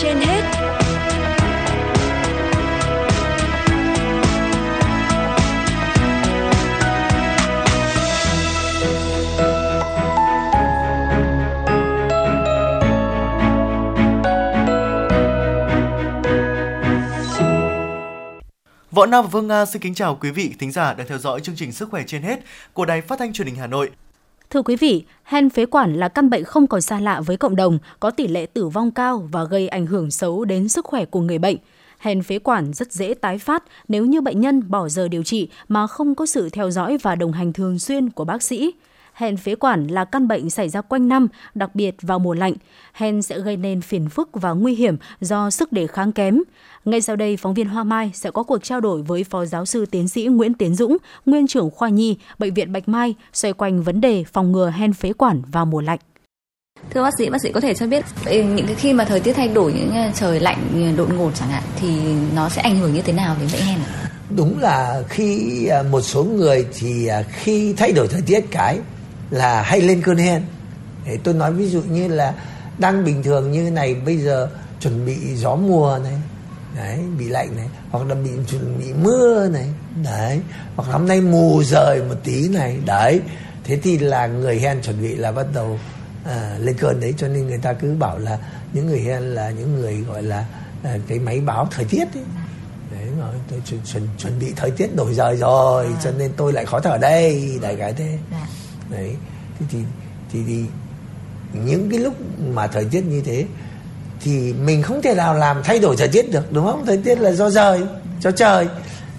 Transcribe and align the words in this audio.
trên 0.00 0.16
hết 0.20 0.42
Võ 18.90 19.06
Nam 19.06 19.24
và 19.24 19.28
Vương 19.28 19.46
Nga 19.46 19.66
xin 19.66 19.82
kính 19.82 19.94
chào 19.94 20.18
quý 20.20 20.30
vị 20.30 20.54
thính 20.58 20.72
giả 20.72 20.94
đang 20.94 21.06
theo 21.06 21.18
dõi 21.18 21.40
chương 21.40 21.56
trình 21.56 21.72
Sức 21.72 21.90
khỏe 21.90 22.02
trên 22.06 22.22
hết 22.22 22.40
của 22.72 22.84
Đài 22.84 23.00
Phát 23.00 23.18
thanh 23.18 23.32
Truyền 23.32 23.46
hình 23.46 23.56
Hà 23.56 23.66
Nội. 23.66 23.90
Thưa 24.52 24.62
quý 24.62 24.76
vị, 24.76 25.04
hen 25.24 25.50
phế 25.50 25.66
quản 25.66 25.94
là 25.94 26.08
căn 26.08 26.30
bệnh 26.30 26.44
không 26.44 26.66
còn 26.66 26.80
xa 26.80 27.00
lạ 27.00 27.20
với 27.20 27.36
cộng 27.36 27.56
đồng, 27.56 27.78
có 28.00 28.10
tỷ 28.10 28.26
lệ 28.26 28.46
tử 28.46 28.68
vong 28.68 28.90
cao 28.90 29.28
và 29.32 29.44
gây 29.44 29.68
ảnh 29.68 29.86
hưởng 29.86 30.10
xấu 30.10 30.44
đến 30.44 30.68
sức 30.68 30.84
khỏe 30.84 31.04
của 31.04 31.20
người 31.20 31.38
bệnh. 31.38 31.56
Hen 31.98 32.22
phế 32.22 32.38
quản 32.38 32.72
rất 32.72 32.92
dễ 32.92 33.14
tái 33.14 33.38
phát 33.38 33.64
nếu 33.88 34.06
như 34.06 34.20
bệnh 34.20 34.40
nhân 34.40 34.70
bỏ 34.70 34.88
giờ 34.88 35.08
điều 35.08 35.22
trị 35.22 35.48
mà 35.68 35.86
không 35.86 36.14
có 36.14 36.26
sự 36.26 36.48
theo 36.50 36.70
dõi 36.70 36.98
và 37.02 37.14
đồng 37.14 37.32
hành 37.32 37.52
thường 37.52 37.78
xuyên 37.78 38.10
của 38.10 38.24
bác 38.24 38.42
sĩ. 38.42 38.72
Hen 39.14 39.36
phế 39.36 39.54
quản 39.54 39.86
là 39.86 40.04
căn 40.04 40.28
bệnh 40.28 40.50
xảy 40.50 40.68
ra 40.68 40.80
quanh 40.80 41.08
năm, 41.08 41.28
đặc 41.54 41.74
biệt 41.74 41.94
vào 42.02 42.18
mùa 42.18 42.34
lạnh. 42.34 42.54
Hen 42.92 43.22
sẽ 43.22 43.38
gây 43.38 43.56
nên 43.56 43.80
phiền 43.80 44.08
phức 44.08 44.28
và 44.32 44.50
nguy 44.50 44.74
hiểm 44.74 44.96
do 45.20 45.50
sức 45.50 45.72
đề 45.72 45.86
kháng 45.86 46.12
kém. 46.12 46.42
Ngay 46.84 47.00
sau 47.00 47.16
đây, 47.16 47.36
phóng 47.36 47.54
viên 47.54 47.68
Hoa 47.68 47.84
Mai 47.84 48.10
sẽ 48.14 48.30
có 48.30 48.42
cuộc 48.42 48.64
trao 48.64 48.80
đổi 48.80 49.02
với 49.02 49.24
Phó 49.24 49.44
Giáo 49.44 49.66
sư 49.66 49.86
Tiến 49.86 50.08
sĩ 50.08 50.24
Nguyễn 50.24 50.54
Tiến 50.54 50.74
Dũng, 50.74 50.96
Nguyên 51.26 51.46
trưởng 51.46 51.70
khoa 51.70 51.88
nhi, 51.88 52.16
Bệnh 52.38 52.54
viện 52.54 52.72
Bạch 52.72 52.88
Mai, 52.88 53.14
xoay 53.32 53.52
quanh 53.52 53.82
vấn 53.82 54.00
đề 54.00 54.24
phòng 54.32 54.52
ngừa 54.52 54.70
hen 54.70 54.92
phế 54.92 55.12
quản 55.12 55.42
vào 55.52 55.66
mùa 55.66 55.80
lạnh. 55.80 55.98
Thưa 56.90 57.02
bác 57.02 57.10
sĩ, 57.18 57.30
bác 57.30 57.42
sĩ 57.42 57.52
có 57.52 57.60
thể 57.60 57.74
cho 57.74 57.86
biết 57.86 58.04
những 58.30 58.66
cái 58.66 58.74
khi 58.74 58.92
mà 58.92 59.04
thời 59.04 59.20
tiết 59.20 59.32
thay 59.32 59.48
đổi 59.48 59.72
những 59.72 59.92
trời 60.14 60.40
lạnh 60.40 60.94
đột 60.96 61.14
ngột 61.14 61.30
chẳng 61.34 61.48
hạn 61.48 61.62
thì 61.80 61.88
nó 62.34 62.48
sẽ 62.48 62.62
ảnh 62.62 62.78
hưởng 62.78 62.94
như 62.94 63.02
thế 63.02 63.12
nào 63.12 63.36
đến 63.40 63.48
bệnh 63.52 63.62
hen 63.62 63.78
ạ? 63.78 64.10
Đúng 64.36 64.58
là 64.58 65.02
khi 65.08 65.66
à, 65.66 65.82
một 65.82 66.00
số 66.00 66.24
người 66.24 66.66
thì 66.78 67.06
à, 67.06 67.22
khi 67.22 67.74
thay 67.76 67.92
đổi 67.92 68.08
thời 68.08 68.22
tiết 68.22 68.40
cái 68.50 68.78
là 69.32 69.62
hay 69.62 69.80
lên 69.80 70.02
cơn 70.02 70.16
hen. 70.16 70.42
Để 71.06 71.18
tôi 71.24 71.34
nói 71.34 71.52
ví 71.52 71.68
dụ 71.68 71.82
như 71.82 72.08
là 72.08 72.34
đang 72.78 73.04
bình 73.04 73.22
thường 73.22 73.52
như 73.52 73.70
này 73.70 73.94
bây 73.94 74.18
giờ 74.18 74.48
chuẩn 74.80 75.06
bị 75.06 75.16
gió 75.34 75.54
mùa 75.56 75.98
này 76.04 76.14
đấy 76.76 76.98
bị 77.18 77.28
lạnh 77.28 77.56
này 77.56 77.68
hoặc 77.90 78.06
là 78.06 78.14
bị 78.14 78.30
chuẩn 78.50 78.78
bị 78.78 78.92
mưa 78.92 79.48
này 79.48 79.68
đấy 80.04 80.40
hoặc 80.76 80.92
hôm 80.92 81.08
nay 81.08 81.20
mù 81.20 81.62
rời 81.64 82.02
một 82.02 82.14
tí 82.24 82.48
này 82.48 82.78
đấy 82.86 83.20
thế 83.64 83.78
thì 83.82 83.98
là 83.98 84.26
người 84.26 84.58
hen 84.58 84.82
chuẩn 84.82 85.02
bị 85.02 85.16
là 85.16 85.32
bắt 85.32 85.46
đầu 85.54 85.78
à, 86.24 86.56
lên 86.60 86.76
cơn 86.78 87.00
đấy 87.00 87.14
cho 87.16 87.28
nên 87.28 87.46
người 87.46 87.58
ta 87.58 87.72
cứ 87.72 87.94
bảo 87.98 88.18
là 88.18 88.38
những 88.72 88.86
người 88.86 89.00
hen 89.00 89.22
là 89.22 89.50
những 89.50 89.80
người 89.80 90.00
gọi 90.08 90.22
là 90.22 90.44
à, 90.82 90.96
cái 91.08 91.18
máy 91.18 91.40
báo 91.40 91.68
thời 91.70 91.84
tiết 91.84 92.04
ấy. 92.14 92.24
đấy 92.92 93.06
rồi 93.20 93.34
tôi 93.50 93.62
chuẩn, 93.66 93.80
chuẩn, 93.92 94.08
chuẩn 94.18 94.38
bị 94.38 94.52
thời 94.56 94.70
tiết 94.70 94.96
đổi 94.96 95.14
rời 95.14 95.36
rồi 95.36 95.86
à. 95.86 96.00
cho 96.04 96.10
nên 96.18 96.32
tôi 96.36 96.52
lại 96.52 96.66
khó 96.66 96.80
thở 96.80 96.98
đây 96.98 97.58
đại 97.62 97.76
cái 97.76 97.92
thế 97.92 98.18
à 98.32 98.46
đấy. 98.92 99.16
Thì, 99.58 99.66
thì 99.70 99.78
thì 100.32 100.44
thì 100.46 100.64
những 101.64 101.90
cái 101.90 102.00
lúc 102.00 102.14
mà 102.54 102.66
thời 102.66 102.84
tiết 102.84 103.04
như 103.04 103.22
thế 103.24 103.46
thì 104.20 104.52
mình 104.52 104.82
không 104.82 105.02
thể 105.02 105.14
nào 105.14 105.34
làm 105.34 105.62
thay 105.62 105.78
đổi 105.78 105.96
thời 105.96 106.08
tiết 106.08 106.32
được 106.32 106.52
đúng 106.52 106.64
không? 106.64 106.86
Thời 106.86 106.96
tiết 106.96 107.20
là 107.20 107.32
do 107.32 107.50
rời 107.50 107.80
cho 108.20 108.30
trời. 108.30 108.68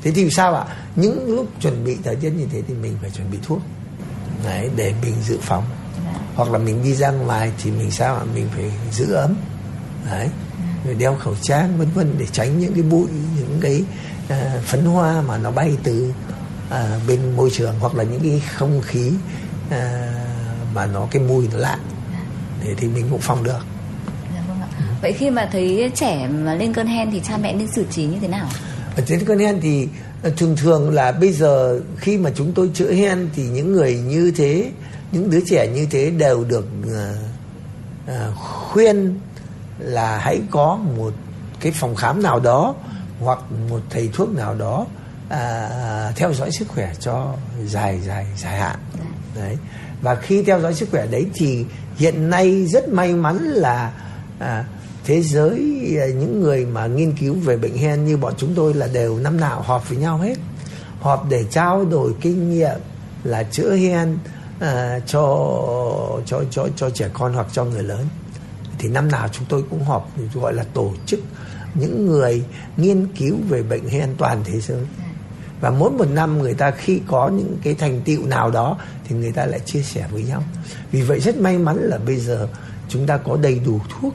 Thế 0.04 0.12
thì 0.12 0.30
sao 0.30 0.56
ạ? 0.56 0.66
Những 0.96 1.36
lúc 1.36 1.48
chuẩn 1.62 1.84
bị 1.84 1.98
thời 2.04 2.16
tiết 2.16 2.30
như 2.30 2.48
thế 2.52 2.62
thì 2.68 2.74
mình 2.74 2.98
phải 3.02 3.10
chuẩn 3.10 3.32
bị 3.32 3.38
thuốc 3.44 3.60
đấy 4.44 4.70
để 4.76 4.94
mình 5.02 5.14
dự 5.28 5.38
phòng. 5.42 5.64
Hoặc 6.36 6.52
là 6.52 6.58
mình 6.58 6.84
đi 6.84 6.96
ra 6.96 7.12
ngoài 7.12 7.52
thì 7.64 7.72
mình 7.72 7.92
sao 7.92 8.16
ạ? 8.16 8.24
Mình 8.36 8.48
phải 8.56 8.72
giữ 8.92 9.14
ấm 9.14 9.36
đấy 10.06 10.30
rồi 10.86 10.96
đeo 10.96 11.16
khẩu 11.16 11.36
trang 11.42 11.78
vân 11.78 11.88
vân 11.94 12.16
để 12.18 12.26
tránh 12.32 12.60
những 12.60 12.74
cái 12.74 12.84
bụi 12.84 13.08
những 13.38 13.60
cái 13.62 13.84
uh, 14.26 14.64
phấn 14.64 14.86
hoa 14.86 15.22
mà 15.22 15.38
nó 15.38 15.52
bay 15.52 15.78
từ 15.84 16.14
uh, 16.68 16.74
bên 17.08 17.36
môi 17.36 17.50
trường 17.54 17.76
hoặc 17.80 17.96
là 17.96 18.04
những 18.04 18.22
cái 18.22 18.42
không 18.56 18.82
khí 18.82 19.12
à, 19.70 20.14
mà 20.74 20.86
nó 20.86 21.08
cái 21.12 21.22
mùi 21.22 21.48
nó 21.54 21.58
lạ. 21.58 21.78
Để 22.64 22.76
thì 22.78 22.88
mình 22.88 23.08
cũng 23.12 23.20
phòng 23.20 23.44
được. 23.44 23.60
Vậy 25.02 25.14
khi 25.14 25.30
mà 25.30 25.50
thấy 25.52 25.92
trẻ 25.96 26.28
mà 26.28 26.56
lên 26.56 26.74
cơn 26.74 26.88
hen 26.88 27.12
thì 27.12 27.22
cha 27.24 27.38
mẹ 27.38 27.54
nên 27.54 27.68
xử 27.76 27.86
trí 27.92 28.06
như 28.06 28.18
thế 28.22 28.28
nào? 28.28 28.48
Ở 28.96 29.04
trên 29.06 29.26
cơn 29.26 29.40
hen 29.40 29.60
thì 29.62 29.88
ờ, 30.24 30.34
thường 30.38 30.56
thường 30.56 30.90
là 30.90 31.12
bây 31.12 31.34
giờ 31.34 31.80
khi 31.98 32.18
mà 32.18 32.30
chúng 32.36 32.52
tôi 32.52 32.70
chữa 32.74 32.94
hen 32.94 33.30
thì 33.36 33.44
những 33.44 33.74
người 33.74 33.96
như 33.96 34.32
thế, 34.36 34.72
những 35.12 35.30
đứa 35.30 35.40
trẻ 35.46 35.68
như 35.68 35.88
thế 35.92 36.10
đều 36.10 36.44
được 36.44 36.66
uh, 36.86 36.92
uh, 38.12 38.38
khuyên 38.38 39.20
là 39.80 40.18
hãy 40.18 40.42
có 40.52 40.80
một 40.98 41.14
cái 41.60 41.72
phòng 41.72 41.96
khám 41.96 42.24
nào 42.24 42.40
đó 42.40 42.76
hoặc 43.20 43.40
một 43.70 43.82
thầy 43.90 44.10
thuốc 44.14 44.30
nào 44.36 44.56
đó 44.56 44.86
à, 45.30 46.12
theo 46.16 46.34
dõi 46.34 46.52
sức 46.52 46.68
khỏe 46.68 46.94
cho 47.00 47.34
dài 47.66 48.00
dài 48.02 48.28
dài 48.38 48.60
hạn 48.60 48.80
đấy. 49.36 49.58
Và 50.02 50.16
khi 50.16 50.44
theo 50.44 50.62
dõi 50.62 50.74
sức 50.74 50.90
khỏe 50.92 51.08
đấy 51.08 51.26
thì 51.34 51.66
hiện 51.98 52.30
nay 52.30 52.66
rất 52.66 52.90
may 52.90 53.14
mắn 53.14 53.38
là 53.38 53.92
à, 54.40 54.66
thế 55.06 55.22
giới 55.22 55.58
à, 56.02 56.06
những 56.08 56.42
người 56.42 56.66
mà 56.66 56.88
nghiên 56.88 57.12
cứu 57.12 57.34
về 57.34 57.58
bệnh 57.58 57.78
hen 57.78 58.06
như 58.06 58.18
bọn 58.18 58.34
chúng 58.38 58.56
tôi 58.56 58.74
là 58.74 58.88
đều 58.88 59.20
năm 59.20 59.40
nào 59.40 59.62
họp 59.62 59.90
với 59.90 59.98
nhau 59.98 60.18
hết. 60.18 60.38
Họp 61.00 61.30
để 61.30 61.46
trao 61.50 61.86
đổi 61.86 62.14
kinh 62.22 62.50
nghiệm 62.50 62.80
là 63.24 63.44
chữa 63.44 63.76
hen 63.76 64.18
à, 64.60 65.00
cho 65.08 65.22
cho 66.26 66.44
cho 66.52 66.68
cho 66.76 66.90
trẻ 66.90 67.10
con 67.14 67.34
hoặc 67.34 67.48
cho 67.52 67.66
người 67.66 67.84
lớn. 67.84 68.06
Thì 68.80 68.90
năm 68.90 69.12
nào 69.12 69.28
chúng 69.28 69.46
tôi 69.50 69.64
cũng 69.70 69.84
họp 69.84 70.12
gọi 70.34 70.54
là 70.54 70.64
tổ 70.74 70.94
chức 71.06 71.20
những 71.74 72.08
người 72.08 72.44
nghiên 72.78 73.08
cứu 73.18 73.36
về 73.50 73.64
bệnh 73.64 73.90
hen 73.90 74.10
toàn 74.18 74.42
thế 74.46 74.60
giới 74.60 74.82
và 75.64 75.72
mỗi 75.72 75.92
một 75.92 76.06
năm 76.14 76.42
người 76.42 76.54
ta 76.54 76.72
khi 76.72 77.02
có 77.08 77.30
những 77.30 77.58
cái 77.64 77.74
thành 77.74 78.02
tựu 78.06 78.26
nào 78.26 78.52
đó 78.52 78.78
thì 79.08 79.16
người 79.16 79.32
ta 79.32 79.46
lại 79.46 79.60
chia 79.60 79.82
sẻ 79.82 80.06
với 80.12 80.24
nhau. 80.24 80.44
Vì 80.92 81.02
vậy 81.02 81.20
rất 81.20 81.38
may 81.38 81.58
mắn 81.58 81.78
là 81.82 81.98
bây 81.98 82.16
giờ 82.16 82.48
chúng 82.90 83.08
ta 83.08 83.18
có 83.18 83.38
đầy 83.42 83.62
đủ 83.66 83.80
thuốc. 83.90 84.14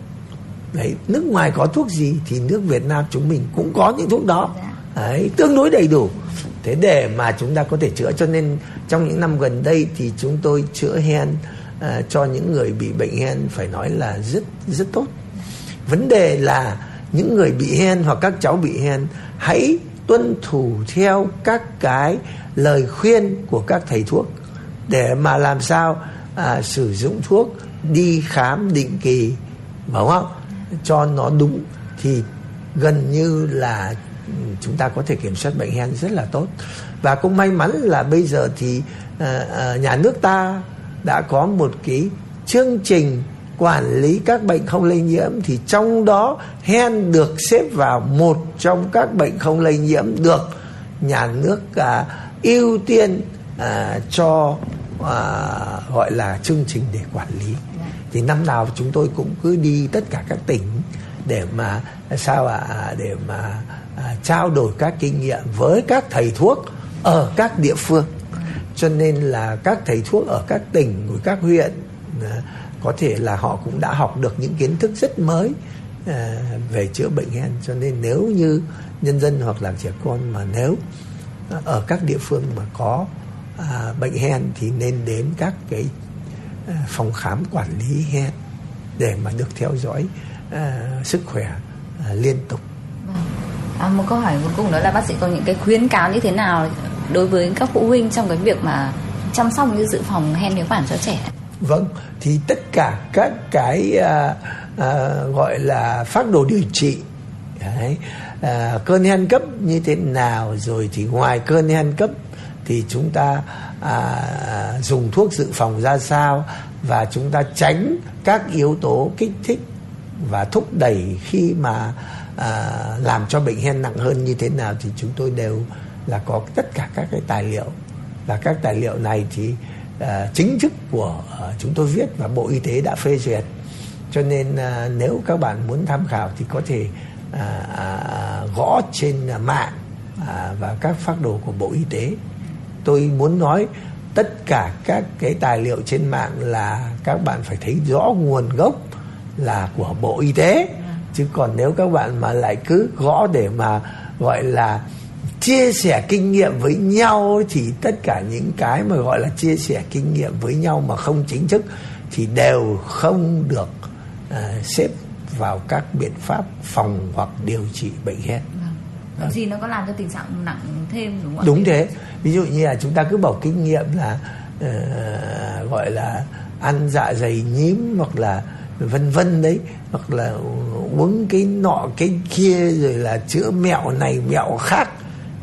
Đấy 0.73 0.95
nước 1.09 1.25
ngoài 1.25 1.53
có 1.55 1.67
thuốc 1.67 1.91
gì 1.91 2.15
thì 2.27 2.41
nước 2.41 2.63
Việt 2.67 2.85
Nam 2.85 3.05
chúng 3.11 3.29
mình 3.29 3.45
cũng 3.57 3.73
có 3.75 3.95
những 3.99 4.09
thuốc 4.11 4.27
đó. 4.27 4.55
Đấy 4.97 5.31
tương 5.37 5.57
đối 5.57 5.71
đầy 5.71 5.89
đủ. 5.89 6.09
Thế 6.63 6.75
để 6.75 7.09
mà 7.17 7.33
chúng 7.39 7.55
ta 7.55 7.65
có 7.65 7.77
thể 7.77 7.91
chữa 7.91 8.13
cho 8.13 8.27
nên 8.27 8.59
trong 8.89 9.09
những 9.09 9.21
năm 9.21 9.39
gần 9.39 9.63
đây 9.63 9.89
thì 9.97 10.13
chúng 10.17 10.39
tôi 10.43 10.65
chữa 10.73 10.99
hen 10.99 11.29
à, 11.81 12.03
cho 12.09 12.25
những 12.25 12.53
người 12.53 12.73
bị 12.73 12.93
bệnh 12.93 13.17
hen 13.17 13.39
phải 13.49 13.69
nói 13.69 13.91
là 13.91 14.19
rất 14.19 14.43
rất 14.67 14.87
tốt. 14.93 15.07
Vấn 15.91 16.09
đề 16.09 16.39
là 16.39 16.87
những 17.13 17.37
người 17.37 17.53
bị 17.53 17.77
hen 17.79 18.03
hoặc 18.03 18.19
các 18.21 18.35
cháu 18.41 18.57
bị 18.57 18.81
hen 18.81 19.07
hãy 19.39 19.79
tuân 20.09 20.35
thủ 20.43 20.73
theo 20.95 21.29
các 21.45 21.81
cái 21.81 22.19
lời 22.57 22.87
khuyên 22.87 23.47
của 23.47 23.61
các 23.61 23.83
thầy 23.87 24.05
thuốc. 24.07 24.27
Để 24.89 25.15
mà 25.15 25.37
làm 25.37 25.61
sao 25.61 26.03
à, 26.37 26.63
sử 26.63 26.95
dụng 26.95 27.21
thuốc 27.23 27.57
đi 27.93 28.23
khám 28.29 28.73
định 28.73 28.99
kỳ 29.03 29.35
đúng 29.87 30.09
không 30.09 30.27
cho 30.85 31.07
nó 31.07 31.31
đúng 31.31 31.61
thì 32.03 32.23
gần 32.75 33.11
như 33.13 33.47
là 33.47 33.95
chúng 34.61 34.77
ta 34.77 34.89
có 34.89 35.03
thể 35.07 35.17
kiểm 35.17 35.37
soát 35.37 35.53
bệnh 35.59 35.71
hen 35.71 35.95
rất 35.95 36.13
là 36.13 36.25
tốt. 36.25 36.47
Và 37.03 37.15
cũng 37.15 37.37
may 37.37 37.51
mắn 37.51 37.71
là 37.71 38.03
bây 38.03 38.23
giờ 38.23 38.49
thì 38.57 38.83
à, 39.19 39.47
à, 39.57 39.77
nhà 39.77 39.97
nước 39.97 40.21
ta 40.21 40.63
đã 41.05 41.21
có 41.21 41.47
một 41.47 41.73
cái 41.85 42.09
chương 42.47 42.79
trình 42.85 43.23
quản 43.59 44.01
lý 44.01 44.21
các 44.25 44.45
bệnh 44.45 44.67
không 44.67 44.85
lây 44.85 45.01
nhiễm 45.01 45.31
thì 45.45 45.59
trong 45.67 46.05
đó 46.05 46.39
hen 46.63 47.13
được 47.13 47.35
xếp 47.51 47.65
vào 47.73 48.01
một 48.01 48.37
trong 48.59 48.89
các 48.93 49.15
bệnh 49.15 49.39
không 49.39 49.61
lây 49.61 49.79
nhiễm 49.79 50.23
được 50.23 50.41
nhà 51.01 51.27
nước 51.27 51.61
à, 51.77 52.05
ưu 52.43 52.79
tiên 52.87 53.21
à, 53.59 54.01
cho 54.11 54.57
à, 55.05 55.21
gọi 55.95 56.11
là 56.11 56.39
chương 56.43 56.65
trình 56.67 56.83
để 56.93 57.01
quản 57.13 57.29
lý. 57.41 57.55
Thì 58.13 58.21
năm 58.21 58.47
nào 58.47 58.69
chúng 58.75 58.93
tôi 58.93 59.11
cũng 59.17 59.35
cứ 59.43 59.57
đi 59.57 59.89
tất 59.93 60.05
cả 60.11 60.25
các 60.29 60.39
tỉnh 60.47 60.63
để 61.27 61.45
mà 61.57 61.81
sao 62.17 62.47
ạ 62.47 62.57
à, 62.69 62.95
để 62.99 63.15
mà 63.29 63.63
à, 63.97 64.17
trao 64.23 64.51
đổi 64.51 64.73
các 64.79 64.95
kinh 65.01 65.21
nghiệm 65.21 65.41
với 65.57 65.83
các 65.83 66.05
thầy 66.11 66.33
thuốc 66.37 66.65
ở 67.03 67.33
các 67.37 67.59
địa 67.59 67.75
phương. 67.75 68.05
Cho 68.77 68.89
nên 68.89 69.17
là 69.17 69.57
các 69.57 69.79
thầy 69.87 70.03
thuốc 70.11 70.27
ở 70.27 70.45
các 70.47 70.63
tỉnh 70.73 71.07
của 71.09 71.19
các 71.25 71.39
huyện 71.41 71.73
à, 72.23 72.43
có 72.83 72.93
thể 72.99 73.17
là 73.17 73.37
họ 73.37 73.59
cũng 73.65 73.81
đã 73.81 73.95
học 73.95 74.17
được 74.21 74.35
những 74.39 74.55
kiến 74.55 74.77
thức 74.77 74.91
rất 74.97 75.19
mới 75.19 75.53
à, 76.07 76.43
về 76.73 76.87
chữa 76.87 77.09
bệnh 77.09 77.31
hen 77.31 77.51
cho 77.67 77.75
nên 77.75 77.95
nếu 78.01 78.23
như 78.23 78.63
nhân 79.03 79.21
dân 79.21 79.41
hoặc 79.41 79.63
là 79.63 79.73
trẻ 79.79 79.91
con 80.05 80.33
mà 80.33 80.45
nếu 80.53 80.77
ở 81.65 81.85
các 81.87 82.03
địa 82.03 82.19
phương 82.19 82.43
mà 82.57 82.63
có 82.79 83.07
à, 83.59 83.93
bệnh 84.01 84.13
hen 84.13 84.43
thì 84.55 84.71
nên 84.71 85.05
đến 85.05 85.27
các 85.37 85.55
cái 85.71 85.87
à, 86.69 86.87
phòng 86.89 87.13
khám 87.13 87.43
quản 87.51 87.69
lý 87.79 88.05
hen 88.11 88.31
để 88.99 89.17
mà 89.25 89.31
được 89.39 89.49
theo 89.57 89.77
dõi 89.77 90.07
à, 90.51 90.83
sức 91.05 91.21
khỏe 91.27 91.53
à, 92.07 92.15
liên 92.15 92.37
tục. 92.49 92.61
À, 93.79 93.89
một 93.89 94.05
câu 94.09 94.21
hỏi 94.21 94.35
cuối 94.43 94.53
cùng 94.57 94.73
đó 94.73 94.79
là 94.79 94.91
bác 94.91 95.05
sĩ 95.07 95.15
có 95.21 95.27
những 95.27 95.45
cái 95.45 95.55
khuyến 95.55 95.89
cáo 95.89 96.13
như 96.13 96.21
thế 96.21 96.31
nào 96.31 96.71
đối 97.13 97.27
với 97.27 97.53
các 97.55 97.69
phụ 97.73 97.87
huynh 97.89 98.11
trong 98.11 98.29
cái 98.29 98.37
việc 98.37 98.65
mà 98.65 98.93
chăm 99.33 99.51
sóc 99.51 99.75
như 99.75 99.87
dự 99.87 100.03
phòng 100.03 100.35
hen 100.35 100.57
phế 100.57 100.65
quản 100.69 100.85
cho 100.89 100.97
trẻ? 100.97 101.19
Vâng, 101.61 101.89
thì 102.21 102.41
tất 102.47 102.59
cả 102.73 102.99
các 103.13 103.33
cái 103.51 103.99
à, 103.99 104.35
à, 104.79 105.09
gọi 105.35 105.59
là 105.59 106.05
phác 106.05 106.31
đồ 106.31 106.45
điều 106.45 106.63
trị 106.73 106.99
Đấy. 107.61 107.97
À, 108.41 108.79
cơn 108.85 109.05
hen 109.05 109.27
cấp 109.29 109.43
như 109.61 109.81
thế 109.81 109.97
nào 109.97 110.57
rồi 110.57 110.91
thì 110.93 111.05
ngoài 111.05 111.39
cơn 111.39 111.69
hen 111.69 111.93
cấp 111.97 112.11
thì 112.65 112.85
chúng 112.89 113.11
ta 113.11 113.43
à, 113.81 114.23
dùng 114.83 115.11
thuốc 115.13 115.33
dự 115.33 115.49
phòng 115.53 115.81
ra 115.81 115.99
sao 115.99 116.45
và 116.83 117.05
chúng 117.05 117.31
ta 117.31 117.43
tránh 117.55 117.97
các 118.25 118.43
yếu 118.53 118.77
tố 118.81 119.11
kích 119.17 119.33
thích 119.45 119.61
và 120.31 120.45
thúc 120.45 120.69
đẩy 120.73 121.19
khi 121.25 121.55
mà 121.59 121.93
à, 122.37 122.71
làm 123.03 123.27
cho 123.29 123.41
bệnh 123.41 123.61
hen 123.61 123.83
nặng 123.83 123.97
hơn 123.97 124.25
như 124.25 124.35
thế 124.35 124.49
nào 124.49 124.75
thì 124.81 124.91
chúng 124.97 125.11
tôi 125.17 125.31
đều 125.31 125.61
là 126.07 126.19
có 126.19 126.43
tất 126.55 126.75
cả 126.75 126.89
các 126.95 127.09
cái 127.11 127.21
tài 127.27 127.43
liệu 127.43 127.67
và 128.27 128.37
các 128.37 128.57
tài 128.63 128.75
liệu 128.75 128.99
này 128.99 129.27
thì 129.31 129.55
à, 129.99 130.31
chính 130.35 130.59
thức 130.59 130.73
của 130.91 131.21
à, 131.41 131.53
chúng 131.59 131.75
tôi 131.75 131.87
viết 131.87 132.07
và 132.19 132.29
bộ 132.29 132.49
y 132.49 132.59
tế 132.59 132.81
đã 132.81 132.95
phê 132.95 133.19
duyệt. 133.19 133.45
Cho 134.11 134.23
nên 134.23 134.57
à, 134.57 134.89
nếu 134.97 135.23
các 135.27 135.41
bạn 135.41 135.67
muốn 135.67 135.87
tham 135.87 136.07
khảo 136.07 136.31
thì 136.39 136.45
có 136.49 136.61
thể 136.67 136.87
à, 137.33 137.67
à, 137.77 138.43
gõ 138.57 138.81
trên 138.93 139.17
mạng 139.45 139.73
à, 140.27 140.55
và 140.61 140.77
các 140.81 140.97
phác 140.97 141.23
đồ 141.23 141.41
của 141.47 141.53
bộ 141.53 141.73
y 141.73 141.85
tế. 141.91 142.13
Tôi 142.85 143.01
muốn 143.01 143.39
nói 143.39 143.67
tất 144.15 144.47
cả 144.47 144.73
các 144.85 145.05
cái 145.19 145.35
tài 145.35 145.59
liệu 145.59 145.83
trên 145.83 146.09
mạng 146.09 146.33
là 146.39 146.91
các 147.05 147.25
bạn 147.25 147.43
phải 147.43 147.57
thấy 147.61 147.77
rõ 147.87 148.13
nguồn 148.17 148.49
gốc 148.49 148.75
là 149.37 149.69
của 149.77 149.95
bộ 150.01 150.21
y 150.21 150.33
tế. 150.33 150.69
Chứ 151.15 151.27
còn 151.33 151.57
nếu 151.57 151.73
các 151.73 151.87
bạn 151.87 152.21
mà 152.21 152.33
lại 152.33 152.57
cứ 152.57 152.91
gõ 152.97 153.27
để 153.27 153.49
mà 153.49 153.81
gọi 154.19 154.43
là 154.43 154.81
chia 155.41 155.73
sẻ 155.73 156.05
kinh 156.09 156.33
nghiệm 156.33 156.59
với 156.59 156.75
nhau 156.75 157.43
thì 157.49 157.73
tất 157.81 158.03
cả 158.03 158.23
những 158.31 158.53
cái 158.57 158.83
mà 158.83 158.97
gọi 158.97 159.21
là 159.21 159.29
chia 159.29 159.57
sẻ 159.57 159.83
kinh 159.91 160.15
nghiệm 160.15 160.33
với 160.41 160.55
nhau 160.55 160.85
mà 160.89 160.97
không 160.97 161.25
chính 161.27 161.49
thức 161.49 161.65
thì 162.11 162.27
đều 162.27 162.81
không 162.87 163.45
được 163.49 163.69
uh, 164.31 164.37
xếp 164.65 164.89
vào 165.39 165.59
các 165.69 165.95
biện 165.95 166.13
pháp 166.21 166.45
phòng 166.63 167.13
hoặc 167.15 167.29
điều 167.45 167.65
trị 167.73 167.91
bệnh 168.05 168.21
hen. 168.21 168.41
Vâng. 169.21 169.31
gì 169.31 169.47
nó 169.47 169.57
có 169.61 169.67
làm 169.67 169.87
cho 169.87 169.93
tình 169.93 170.11
trạng 170.11 170.45
nặng 170.45 170.87
thêm 170.93 171.21
đúng 171.25 171.37
không 171.37 171.47
đúng 171.47 171.65
thế. 171.65 171.89
Ví 172.23 172.33
dụ 172.33 172.45
như 172.45 172.67
là 172.67 172.75
chúng 172.75 172.93
ta 172.93 173.05
cứ 173.05 173.17
bảo 173.17 173.39
kinh 173.43 173.65
nghiệm 173.65 173.85
là 173.95 174.19
uh, 174.57 175.71
gọi 175.71 175.91
là 175.91 176.25
ăn 176.61 176.89
dạ 176.91 177.15
dày 177.15 177.43
nhím 177.43 177.95
hoặc 177.99 178.19
là 178.19 178.43
vân 178.79 179.11
vân 179.11 179.43
đấy 179.43 179.61
hoặc 179.91 180.11
là 180.11 180.33
uống 180.97 181.27
cái 181.29 181.45
nọ 181.45 181.89
cái 181.97 182.21
kia 182.31 182.71
rồi 182.71 182.95
là 182.95 183.19
chữa 183.19 183.51
mẹo 183.51 183.91
này 183.91 184.21
mẹo 184.29 184.57
khác 184.57 184.89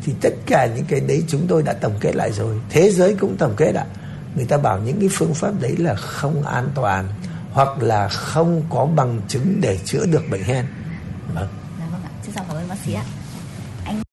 thì 0.06 0.12
tất 0.20 0.34
cả 0.46 0.68
những 0.76 0.84
cái 0.88 1.00
đấy 1.00 1.24
chúng 1.28 1.46
tôi 1.48 1.62
đã 1.62 1.72
tổng 1.72 1.94
kết 2.00 2.16
lại 2.16 2.32
rồi 2.32 2.60
thế 2.70 2.90
giới 2.90 3.14
cũng 3.20 3.36
tổng 3.38 3.54
kết 3.56 3.74
ạ 3.74 3.84
người 4.36 4.46
ta 4.46 4.58
bảo 4.58 4.78
những 4.78 5.00
cái 5.00 5.08
phương 5.12 5.34
pháp 5.34 5.52
đấy 5.60 5.76
là 5.78 5.94
không 5.94 6.42
an 6.42 6.68
toàn 6.74 7.08
hoặc 7.52 7.82
là 7.82 8.08
không 8.08 8.62
có 8.70 8.86
bằng 8.86 9.20
chứng 9.28 9.58
để 9.60 9.78
chữa 9.84 10.06
được 10.06 10.22
bệnh 10.30 10.42
hen 10.42 10.66
vâng. 11.34 11.48
Dạ 11.78 11.86
vâng 11.92 12.00
ạ. 12.04 12.10
Xin 12.22 12.34
cảm 12.34 12.48
ơn 12.48 12.68
bác 12.68 12.76
sĩ 12.84 12.94
ạ. 12.94 14.02